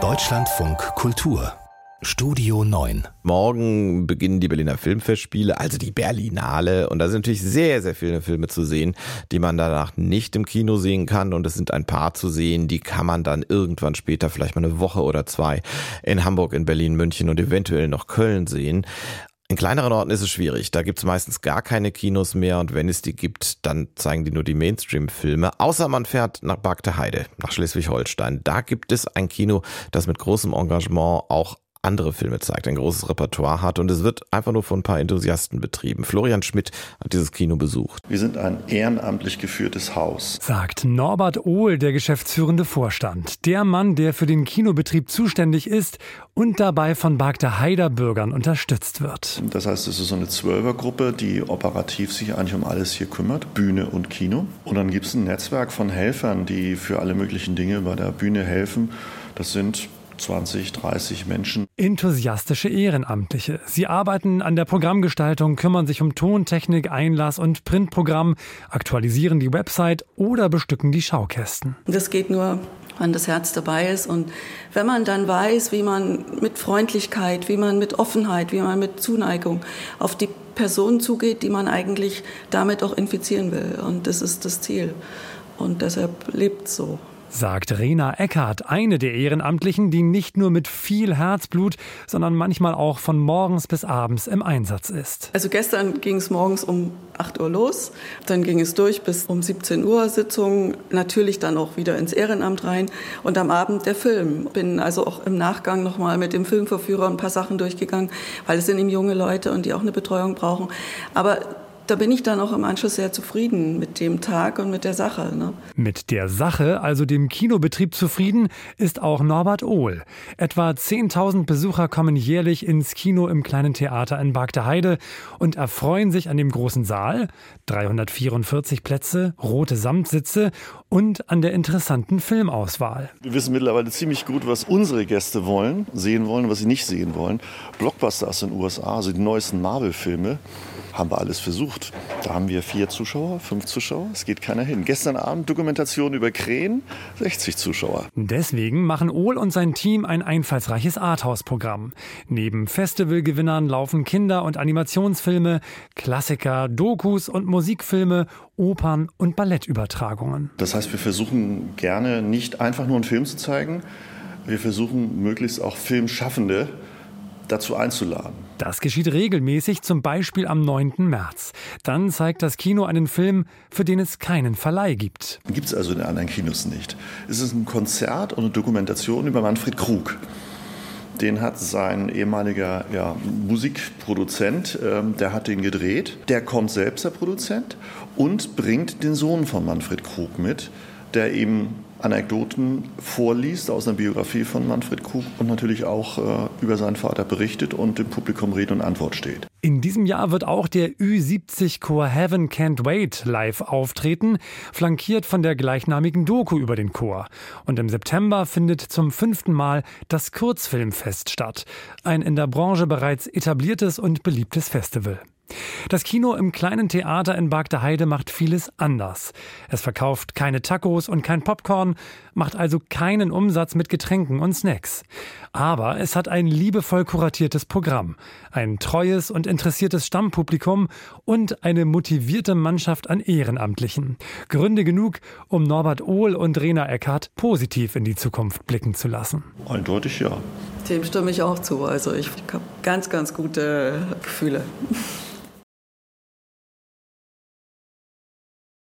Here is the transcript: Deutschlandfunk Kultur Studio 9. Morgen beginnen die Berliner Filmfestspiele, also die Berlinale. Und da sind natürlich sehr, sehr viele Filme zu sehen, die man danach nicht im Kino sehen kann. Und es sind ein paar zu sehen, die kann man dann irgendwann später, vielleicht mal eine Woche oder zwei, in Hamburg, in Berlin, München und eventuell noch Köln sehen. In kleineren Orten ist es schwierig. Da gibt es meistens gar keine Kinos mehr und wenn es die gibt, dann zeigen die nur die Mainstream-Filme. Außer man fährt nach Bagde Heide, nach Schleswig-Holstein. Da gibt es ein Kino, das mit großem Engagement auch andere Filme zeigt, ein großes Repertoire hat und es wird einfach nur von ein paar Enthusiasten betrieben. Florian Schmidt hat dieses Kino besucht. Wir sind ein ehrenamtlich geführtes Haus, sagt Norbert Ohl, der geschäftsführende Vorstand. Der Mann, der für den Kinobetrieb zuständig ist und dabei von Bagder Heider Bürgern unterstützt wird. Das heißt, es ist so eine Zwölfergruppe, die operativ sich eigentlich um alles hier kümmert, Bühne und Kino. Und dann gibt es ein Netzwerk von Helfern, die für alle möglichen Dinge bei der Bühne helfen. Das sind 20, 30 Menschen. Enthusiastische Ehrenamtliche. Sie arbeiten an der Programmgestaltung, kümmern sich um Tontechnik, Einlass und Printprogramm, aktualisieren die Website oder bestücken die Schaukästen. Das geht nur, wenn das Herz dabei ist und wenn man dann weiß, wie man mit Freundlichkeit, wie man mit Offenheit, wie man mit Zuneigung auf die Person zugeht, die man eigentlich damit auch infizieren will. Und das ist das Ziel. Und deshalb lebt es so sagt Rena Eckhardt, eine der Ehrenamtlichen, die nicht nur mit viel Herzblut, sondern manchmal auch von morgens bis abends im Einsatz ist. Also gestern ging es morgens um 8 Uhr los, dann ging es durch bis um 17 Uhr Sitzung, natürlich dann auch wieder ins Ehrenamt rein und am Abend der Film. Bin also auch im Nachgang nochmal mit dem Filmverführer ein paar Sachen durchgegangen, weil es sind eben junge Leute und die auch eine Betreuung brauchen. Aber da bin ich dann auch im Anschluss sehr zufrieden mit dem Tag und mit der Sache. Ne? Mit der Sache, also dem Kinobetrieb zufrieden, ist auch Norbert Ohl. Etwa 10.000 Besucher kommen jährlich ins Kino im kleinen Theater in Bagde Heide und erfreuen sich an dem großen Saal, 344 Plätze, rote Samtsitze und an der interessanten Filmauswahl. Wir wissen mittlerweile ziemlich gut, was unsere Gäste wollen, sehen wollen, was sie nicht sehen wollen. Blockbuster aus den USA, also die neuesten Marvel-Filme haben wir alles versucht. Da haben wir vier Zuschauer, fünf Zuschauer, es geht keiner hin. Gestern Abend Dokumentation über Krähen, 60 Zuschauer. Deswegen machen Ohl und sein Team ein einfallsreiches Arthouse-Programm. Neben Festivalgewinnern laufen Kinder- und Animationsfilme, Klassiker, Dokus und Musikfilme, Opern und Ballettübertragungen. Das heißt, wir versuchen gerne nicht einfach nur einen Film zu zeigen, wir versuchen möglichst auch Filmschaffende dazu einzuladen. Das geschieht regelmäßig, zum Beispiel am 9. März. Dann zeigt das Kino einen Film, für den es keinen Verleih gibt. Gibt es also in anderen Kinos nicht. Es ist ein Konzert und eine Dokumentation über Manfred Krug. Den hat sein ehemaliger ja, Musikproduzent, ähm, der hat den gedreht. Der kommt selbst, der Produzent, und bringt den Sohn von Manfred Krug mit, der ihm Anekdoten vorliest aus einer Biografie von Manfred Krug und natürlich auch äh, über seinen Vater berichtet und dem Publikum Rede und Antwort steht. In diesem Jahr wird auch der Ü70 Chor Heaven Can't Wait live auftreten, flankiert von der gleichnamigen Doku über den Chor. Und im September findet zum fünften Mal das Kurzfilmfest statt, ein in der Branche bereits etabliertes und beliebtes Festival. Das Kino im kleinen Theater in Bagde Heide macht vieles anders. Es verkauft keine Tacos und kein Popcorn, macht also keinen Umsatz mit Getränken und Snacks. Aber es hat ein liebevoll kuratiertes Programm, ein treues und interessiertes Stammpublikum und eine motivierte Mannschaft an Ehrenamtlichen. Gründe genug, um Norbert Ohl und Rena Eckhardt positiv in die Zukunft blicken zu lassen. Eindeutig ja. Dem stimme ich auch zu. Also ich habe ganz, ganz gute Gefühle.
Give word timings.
Deutschlandfunk 0.00 0.78
Kultur 0.94 1.52
Studio 2.00 2.62
9. 2.62 3.08
Morgen 3.24 4.06
beginnen 4.06 4.38
die 4.38 4.46
Berliner 4.46 4.78
Filmfestspiele, 4.78 5.58
also 5.58 5.78
die 5.78 5.90
Berlinale. 5.90 6.90
Und 6.90 7.00
da 7.00 7.08
sind 7.08 7.22
natürlich 7.22 7.42
sehr, 7.42 7.82
sehr 7.82 7.96
viele 7.96 8.22
Filme 8.22 8.46
zu 8.46 8.64
sehen, 8.64 8.94
die 9.32 9.40
man 9.40 9.56
danach 9.58 9.96
nicht 9.96 10.36
im 10.36 10.46
Kino 10.46 10.76
sehen 10.76 11.06
kann. 11.06 11.34
Und 11.34 11.44
es 11.44 11.54
sind 11.54 11.72
ein 11.72 11.86
paar 11.86 12.14
zu 12.14 12.28
sehen, 12.28 12.68
die 12.68 12.78
kann 12.78 13.04
man 13.04 13.24
dann 13.24 13.44
irgendwann 13.48 13.96
später, 13.96 14.30
vielleicht 14.30 14.54
mal 14.54 14.64
eine 14.64 14.78
Woche 14.78 15.02
oder 15.02 15.26
zwei, 15.26 15.60
in 16.04 16.24
Hamburg, 16.24 16.52
in 16.52 16.66
Berlin, 16.66 16.94
München 16.94 17.28
und 17.28 17.40
eventuell 17.40 17.88
noch 17.88 18.06
Köln 18.06 18.46
sehen. 18.46 18.86
In 19.50 19.56
kleineren 19.56 19.94
Orten 19.94 20.10
ist 20.10 20.20
es 20.20 20.28
schwierig. 20.28 20.72
Da 20.72 20.82
gibt 20.82 20.98
es 20.98 21.06
meistens 21.06 21.40
gar 21.40 21.62
keine 21.62 21.90
Kinos 21.90 22.34
mehr 22.34 22.58
und 22.58 22.74
wenn 22.74 22.86
es 22.86 23.00
die 23.00 23.16
gibt, 23.16 23.64
dann 23.64 23.88
zeigen 23.94 24.26
die 24.26 24.30
nur 24.30 24.44
die 24.44 24.52
Mainstream-Filme. 24.52 25.58
Außer 25.58 25.88
man 25.88 26.04
fährt 26.04 26.42
nach 26.42 26.56
Bagde 26.56 26.98
Heide, 26.98 27.24
nach 27.38 27.50
Schleswig-Holstein. 27.52 28.42
Da 28.44 28.60
gibt 28.60 28.92
es 28.92 29.06
ein 29.06 29.30
Kino, 29.30 29.62
das 29.90 30.06
mit 30.06 30.18
großem 30.18 30.52
Engagement 30.52 31.30
auch 31.30 31.56
andere 31.82 32.12
Filme 32.12 32.38
zeigt, 32.40 32.66
ein 32.68 32.74
großes 32.74 33.08
Repertoire 33.08 33.62
hat 33.62 33.78
und 33.78 33.90
es 33.90 34.02
wird 34.02 34.22
einfach 34.30 34.52
nur 34.52 34.62
von 34.62 34.80
ein 34.80 34.82
paar 34.82 35.00
Enthusiasten 35.00 35.60
betrieben. 35.60 36.04
Florian 36.04 36.42
Schmidt 36.42 36.70
hat 37.02 37.12
dieses 37.12 37.32
Kino 37.32 37.56
besucht. 37.56 38.02
Wir 38.08 38.18
sind 38.18 38.36
ein 38.36 38.58
ehrenamtlich 38.68 39.38
geführtes 39.38 39.94
Haus, 39.94 40.38
sagt 40.42 40.84
Norbert 40.84 41.46
Ohl, 41.46 41.78
der 41.78 41.92
geschäftsführende 41.92 42.64
Vorstand. 42.64 43.46
Der 43.46 43.64
Mann, 43.64 43.94
der 43.94 44.12
für 44.12 44.26
den 44.26 44.44
Kinobetrieb 44.44 45.10
zuständig 45.10 45.68
ist 45.68 45.98
und 46.34 46.60
dabei 46.60 46.94
von 46.94 47.18
Bagder 47.18 47.60
Heider 47.60 47.90
Bürgern 47.90 48.32
unterstützt 48.32 49.00
wird. 49.00 49.42
Das 49.50 49.66
heißt, 49.66 49.88
es 49.88 50.00
ist 50.00 50.08
so 50.08 50.14
eine 50.14 50.28
Zwölfergruppe, 50.28 51.12
die 51.12 51.42
operativ 51.42 52.12
sich 52.12 52.34
eigentlich 52.34 52.54
um 52.54 52.64
alles 52.64 52.92
hier 52.92 53.06
kümmert, 53.06 53.54
Bühne 53.54 53.86
und 53.86 54.10
Kino. 54.10 54.46
Und 54.64 54.76
dann 54.76 54.90
gibt 54.90 55.06
es 55.06 55.14
ein 55.14 55.24
Netzwerk 55.24 55.72
von 55.72 55.90
Helfern, 55.90 56.46
die 56.46 56.76
für 56.76 56.98
alle 56.98 57.14
möglichen 57.14 57.56
Dinge 57.56 57.80
bei 57.82 57.94
der 57.94 58.12
Bühne 58.12 58.44
helfen. 58.44 58.90
Das 59.34 59.52
sind 59.52 59.88
20, 60.18 60.72
30 60.72 61.26
Menschen. 61.26 61.66
Enthusiastische 61.76 62.68
Ehrenamtliche. 62.68 63.60
Sie 63.66 63.86
arbeiten 63.86 64.42
an 64.42 64.56
der 64.56 64.64
Programmgestaltung, 64.64 65.56
kümmern 65.56 65.86
sich 65.86 66.02
um 66.02 66.14
Tontechnik, 66.14 66.90
Einlass 66.90 67.38
und 67.38 67.64
Printprogramm, 67.64 68.36
aktualisieren 68.68 69.40
die 69.40 69.52
Website 69.52 70.04
oder 70.16 70.48
bestücken 70.48 70.92
die 70.92 71.02
Schaukästen. 71.02 71.76
Das 71.86 72.10
geht 72.10 72.30
nur, 72.30 72.58
wenn 72.98 73.12
das 73.12 73.28
Herz 73.28 73.52
dabei 73.52 73.88
ist 73.88 74.06
und 74.06 74.30
wenn 74.72 74.86
man 74.86 75.04
dann 75.04 75.28
weiß, 75.28 75.72
wie 75.72 75.82
man 75.82 76.24
mit 76.40 76.58
Freundlichkeit, 76.58 77.48
wie 77.48 77.56
man 77.56 77.78
mit 77.78 77.98
Offenheit, 77.98 78.52
wie 78.52 78.60
man 78.60 78.78
mit 78.78 79.00
Zuneigung 79.00 79.60
auf 79.98 80.16
die 80.16 80.28
Person 80.54 80.98
zugeht, 80.98 81.42
die 81.42 81.50
man 81.50 81.68
eigentlich 81.68 82.24
damit 82.50 82.82
auch 82.82 82.92
infizieren 82.92 83.52
will. 83.52 83.78
Und 83.80 84.08
das 84.08 84.20
ist 84.22 84.44
das 84.44 84.60
Ziel. 84.60 84.94
Und 85.56 85.82
deshalb 85.82 86.34
lebt 86.34 86.66
es 86.66 86.76
so 86.76 86.98
sagt 87.28 87.78
Rena 87.78 88.14
Eckhardt, 88.18 88.68
eine 88.68 88.98
der 88.98 89.14
Ehrenamtlichen, 89.14 89.90
die 89.90 90.02
nicht 90.02 90.36
nur 90.36 90.50
mit 90.50 90.68
viel 90.68 91.14
Herzblut, 91.14 91.76
sondern 92.06 92.34
manchmal 92.34 92.74
auch 92.74 92.98
von 92.98 93.18
morgens 93.18 93.66
bis 93.66 93.84
abends 93.84 94.26
im 94.26 94.42
Einsatz 94.42 94.90
ist. 94.90 95.30
Also 95.32 95.48
gestern 95.48 96.00
ging 96.00 96.16
es 96.16 96.30
morgens 96.30 96.64
um 96.64 96.92
8 97.16 97.40
Uhr 97.40 97.50
los, 97.50 97.92
dann 98.26 98.42
ging 98.42 98.60
es 98.60 98.74
durch 98.74 99.02
bis 99.02 99.24
um 99.26 99.42
17 99.42 99.84
Uhr 99.84 100.08
Sitzung, 100.08 100.74
natürlich 100.90 101.38
dann 101.38 101.56
auch 101.56 101.76
wieder 101.76 101.98
ins 101.98 102.12
Ehrenamt 102.12 102.64
rein 102.64 102.90
und 103.22 103.36
am 103.38 103.50
Abend 103.50 103.86
der 103.86 103.94
Film. 103.94 104.48
Bin 104.52 104.80
also 104.80 105.06
auch 105.06 105.26
im 105.26 105.36
Nachgang 105.36 105.82
nochmal 105.82 106.18
mit 106.18 106.32
dem 106.32 106.44
Filmverführer 106.44 107.08
ein 107.08 107.16
paar 107.16 107.30
Sachen 107.30 107.58
durchgegangen, 107.58 108.10
weil 108.46 108.58
es 108.58 108.66
sind 108.66 108.78
eben 108.78 108.88
junge 108.88 109.14
Leute 109.14 109.52
und 109.52 109.66
die 109.66 109.74
auch 109.74 109.80
eine 109.80 109.92
Betreuung 109.92 110.34
brauchen. 110.34 110.68
Aber 111.14 111.40
da 111.88 111.96
bin 111.96 112.12
ich 112.12 112.22
dann 112.22 112.38
auch 112.38 112.52
im 112.52 112.64
Anschluss 112.64 112.96
sehr 112.96 113.12
zufrieden 113.12 113.78
mit 113.78 113.98
dem 113.98 114.20
Tag 114.20 114.58
und 114.58 114.70
mit 114.70 114.84
der 114.84 114.92
Sache. 114.92 115.34
Ne? 115.34 115.54
Mit 115.74 116.10
der 116.10 116.28
Sache, 116.28 116.82
also 116.82 117.06
dem 117.06 117.28
Kinobetrieb 117.28 117.94
zufrieden, 117.94 118.48
ist 118.76 119.00
auch 119.00 119.22
Norbert 119.22 119.62
Ohl. 119.62 120.02
Etwa 120.36 120.70
10.000 120.70 121.46
Besucher 121.46 121.88
kommen 121.88 122.14
jährlich 122.14 122.66
ins 122.66 122.94
Kino 122.94 123.26
im 123.26 123.42
kleinen 123.42 123.72
Theater 123.72 124.20
in 124.20 124.34
Bagde 124.34 124.66
Heide 124.66 124.98
und 125.38 125.56
erfreuen 125.56 126.10
sich 126.10 126.28
an 126.28 126.36
dem 126.36 126.50
großen 126.50 126.84
Saal, 126.84 127.28
344 127.66 128.82
Plätze, 128.84 129.34
rote 129.42 129.76
Samtsitze 129.76 130.50
und 130.90 131.30
an 131.30 131.40
der 131.40 131.52
interessanten 131.52 132.20
Filmauswahl. 132.20 133.10
Wir 133.22 133.32
wissen 133.32 133.52
mittlerweile 133.52 133.90
ziemlich 133.90 134.26
gut, 134.26 134.46
was 134.46 134.64
unsere 134.64 135.06
Gäste 135.06 135.46
wollen, 135.46 135.86
sehen 135.94 136.26
wollen, 136.26 136.50
was 136.50 136.58
sie 136.58 136.66
nicht 136.66 136.84
sehen 136.84 137.14
wollen. 137.14 137.40
Blockbuster 137.78 138.28
aus 138.28 138.40
den 138.40 138.52
USA, 138.52 138.96
also 138.96 139.12
die 139.12 139.20
neuesten 139.20 139.62
Marvel-Filme 139.62 140.38
haben 140.98 141.10
wir 141.10 141.18
alles 141.18 141.38
versucht. 141.38 141.77
Da 142.24 142.34
haben 142.34 142.48
wir 142.48 142.62
vier 142.62 142.88
Zuschauer, 142.88 143.40
fünf 143.40 143.64
Zuschauer, 143.64 144.08
es 144.12 144.24
geht 144.24 144.42
keiner 144.42 144.62
hin. 144.62 144.84
Gestern 144.84 145.16
Abend 145.16 145.48
Dokumentation 145.48 146.14
über 146.14 146.30
Krähen, 146.30 146.82
60 147.18 147.56
Zuschauer. 147.56 148.06
Deswegen 148.14 148.82
machen 148.84 149.10
Ohl 149.10 149.36
und 149.36 149.52
sein 149.52 149.74
Team 149.74 150.04
ein 150.04 150.22
einfallsreiches 150.22 150.98
Arthouse-Programm. 150.98 151.92
Neben 152.28 152.66
Festivalgewinnern 152.66 153.68
laufen 153.68 154.04
Kinder- 154.04 154.44
und 154.44 154.56
Animationsfilme, 154.56 155.60
Klassiker, 155.94 156.68
Dokus 156.68 157.28
und 157.28 157.46
Musikfilme, 157.46 158.26
Opern 158.56 159.08
und 159.16 159.36
Ballettübertragungen. 159.36 160.50
Das 160.56 160.74
heißt, 160.74 160.90
wir 160.92 160.98
versuchen 160.98 161.76
gerne 161.76 162.22
nicht 162.22 162.60
einfach 162.60 162.86
nur 162.86 162.96
einen 162.96 163.04
Film 163.04 163.24
zu 163.24 163.36
zeigen, 163.36 163.82
wir 164.46 164.58
versuchen 164.58 165.22
möglichst 165.22 165.60
auch 165.60 165.76
Filmschaffende 165.76 166.68
dazu 167.48 167.76
einzuladen. 167.76 168.47
Das 168.58 168.80
geschieht 168.80 169.12
regelmäßig, 169.12 169.82
zum 169.82 170.02
Beispiel 170.02 170.48
am 170.48 170.62
9. 170.62 170.94
März. 170.98 171.52
Dann 171.84 172.10
zeigt 172.10 172.42
das 172.42 172.56
Kino 172.56 172.84
einen 172.84 173.06
Film, 173.06 173.44
für 173.70 173.84
den 173.84 174.00
es 174.00 174.18
keinen 174.18 174.56
Verleih 174.56 174.96
gibt. 174.96 175.40
Gibt 175.52 175.68
es 175.68 175.74
also 175.74 175.92
in 175.92 176.00
anderen 176.00 176.28
Kinos 176.28 176.66
nicht. 176.66 176.96
Es 177.28 177.40
ist 177.40 177.54
ein 177.54 177.64
Konzert 177.64 178.32
und 178.32 178.44
eine 178.44 178.52
Dokumentation 178.52 179.28
über 179.28 179.42
Manfred 179.42 179.76
Krug. 179.76 180.18
Den 181.20 181.40
hat 181.40 181.58
sein 181.58 182.08
ehemaliger 182.08 182.84
ja, 182.92 183.16
Musikproduzent, 183.46 184.78
ähm, 184.84 185.16
der 185.16 185.32
hat 185.32 185.46
den 185.46 185.62
gedreht. 185.62 186.18
Der 186.28 186.44
kommt 186.44 186.70
selbst, 186.72 187.04
der 187.04 187.10
Produzent, 187.10 187.76
und 188.16 188.56
bringt 188.56 189.04
den 189.04 189.14
Sohn 189.14 189.46
von 189.46 189.64
Manfred 189.64 190.02
Krug 190.02 190.38
mit, 190.38 190.70
der 191.14 191.32
ihm 191.34 191.68
Anekdoten 192.00 192.84
vorliest 192.98 193.70
aus 193.70 193.88
einer 193.88 193.96
Biografie 193.96 194.44
von 194.44 194.68
Manfred 194.68 195.02
Krug 195.02 195.24
und 195.38 195.48
natürlich 195.48 195.84
auch 195.84 196.18
äh, 196.18 196.48
über 196.60 196.76
seinen 196.76 196.96
Vater 196.96 197.24
berichtet 197.24 197.74
und 197.74 197.98
dem 197.98 198.06
Publikum 198.06 198.52
Rede 198.52 198.72
und 198.72 198.80
Antwort 198.80 199.16
steht. 199.16 199.48
In 199.60 199.80
diesem 199.80 200.06
Jahr 200.06 200.30
wird 200.30 200.44
auch 200.44 200.68
der 200.68 200.90
Ü70 200.90 201.80
Chor 201.80 202.06
Heaven 202.06 202.48
Can't 202.48 202.84
Wait 202.84 203.24
live 203.24 203.60
auftreten, 203.62 204.38
flankiert 204.72 205.26
von 205.26 205.42
der 205.42 205.56
gleichnamigen 205.56 206.24
Doku 206.24 206.58
über 206.58 206.76
den 206.76 206.92
Chor. 206.92 207.26
Und 207.64 207.80
im 207.80 207.88
September 207.88 208.46
findet 208.46 208.80
zum 208.80 209.10
fünften 209.10 209.52
Mal 209.52 209.82
das 210.06 210.30
Kurzfilmfest 210.30 211.30
statt, 211.30 211.64
ein 212.04 212.22
in 212.22 212.36
der 212.36 212.46
Branche 212.46 212.86
bereits 212.86 213.26
etabliertes 213.26 213.98
und 213.98 214.22
beliebtes 214.22 214.68
Festival. 214.68 215.20
Das 215.88 216.04
Kino 216.04 216.34
im 216.34 216.52
kleinen 216.52 216.88
Theater 216.88 217.36
in 217.36 217.50
Bagde 217.50 217.82
Heide 217.82 218.06
macht 218.06 218.30
vieles 218.30 218.70
anders. 218.76 219.32
Es 219.68 219.80
verkauft 219.80 220.34
keine 220.34 220.62
Tacos 220.62 221.08
und 221.08 221.22
kein 221.22 221.42
Popcorn, 221.42 221.96
macht 222.34 222.56
also 222.56 222.78
keinen 222.88 223.30
Umsatz 223.30 223.74
mit 223.74 223.88
Getränken 223.88 224.40
und 224.40 224.52
Snacks. 224.52 225.02
Aber 225.52 225.98
es 225.98 226.14
hat 226.14 226.28
ein 226.28 226.46
liebevoll 226.46 227.04
kuratiertes 227.04 227.64
Programm, 227.64 228.16
ein 228.50 228.78
treues 228.78 229.30
und 229.30 229.46
interessiertes 229.46 230.06
Stammpublikum 230.06 230.88
und 231.24 231.64
eine 231.64 231.84
motivierte 231.84 232.54
Mannschaft 232.54 233.10
an 233.10 233.20
Ehrenamtlichen. 233.20 234.18
Gründe 234.48 234.84
genug, 234.84 235.20
um 235.48 235.64
Norbert 235.64 236.00
Ohl 236.02 236.34
und 236.34 236.60
Rena 236.60 236.88
Eckhardt 236.88 237.30
positiv 237.34 237.96
in 237.96 238.04
die 238.04 238.14
Zukunft 238.14 238.66
blicken 238.66 238.94
zu 238.94 239.08
lassen. 239.08 239.42
Eindeutig 239.66 240.20
ja. 240.20 240.38
Dem 240.88 241.04
stimme 241.04 241.30
ich 241.30 241.42
auch 241.42 241.58
zu. 241.58 241.84
Also 241.84 242.14
ich 242.14 242.28
habe 242.52 242.62
ganz, 242.82 243.10
ganz 243.10 243.34
gute 243.34 244.00
Gefühle. 244.22 244.62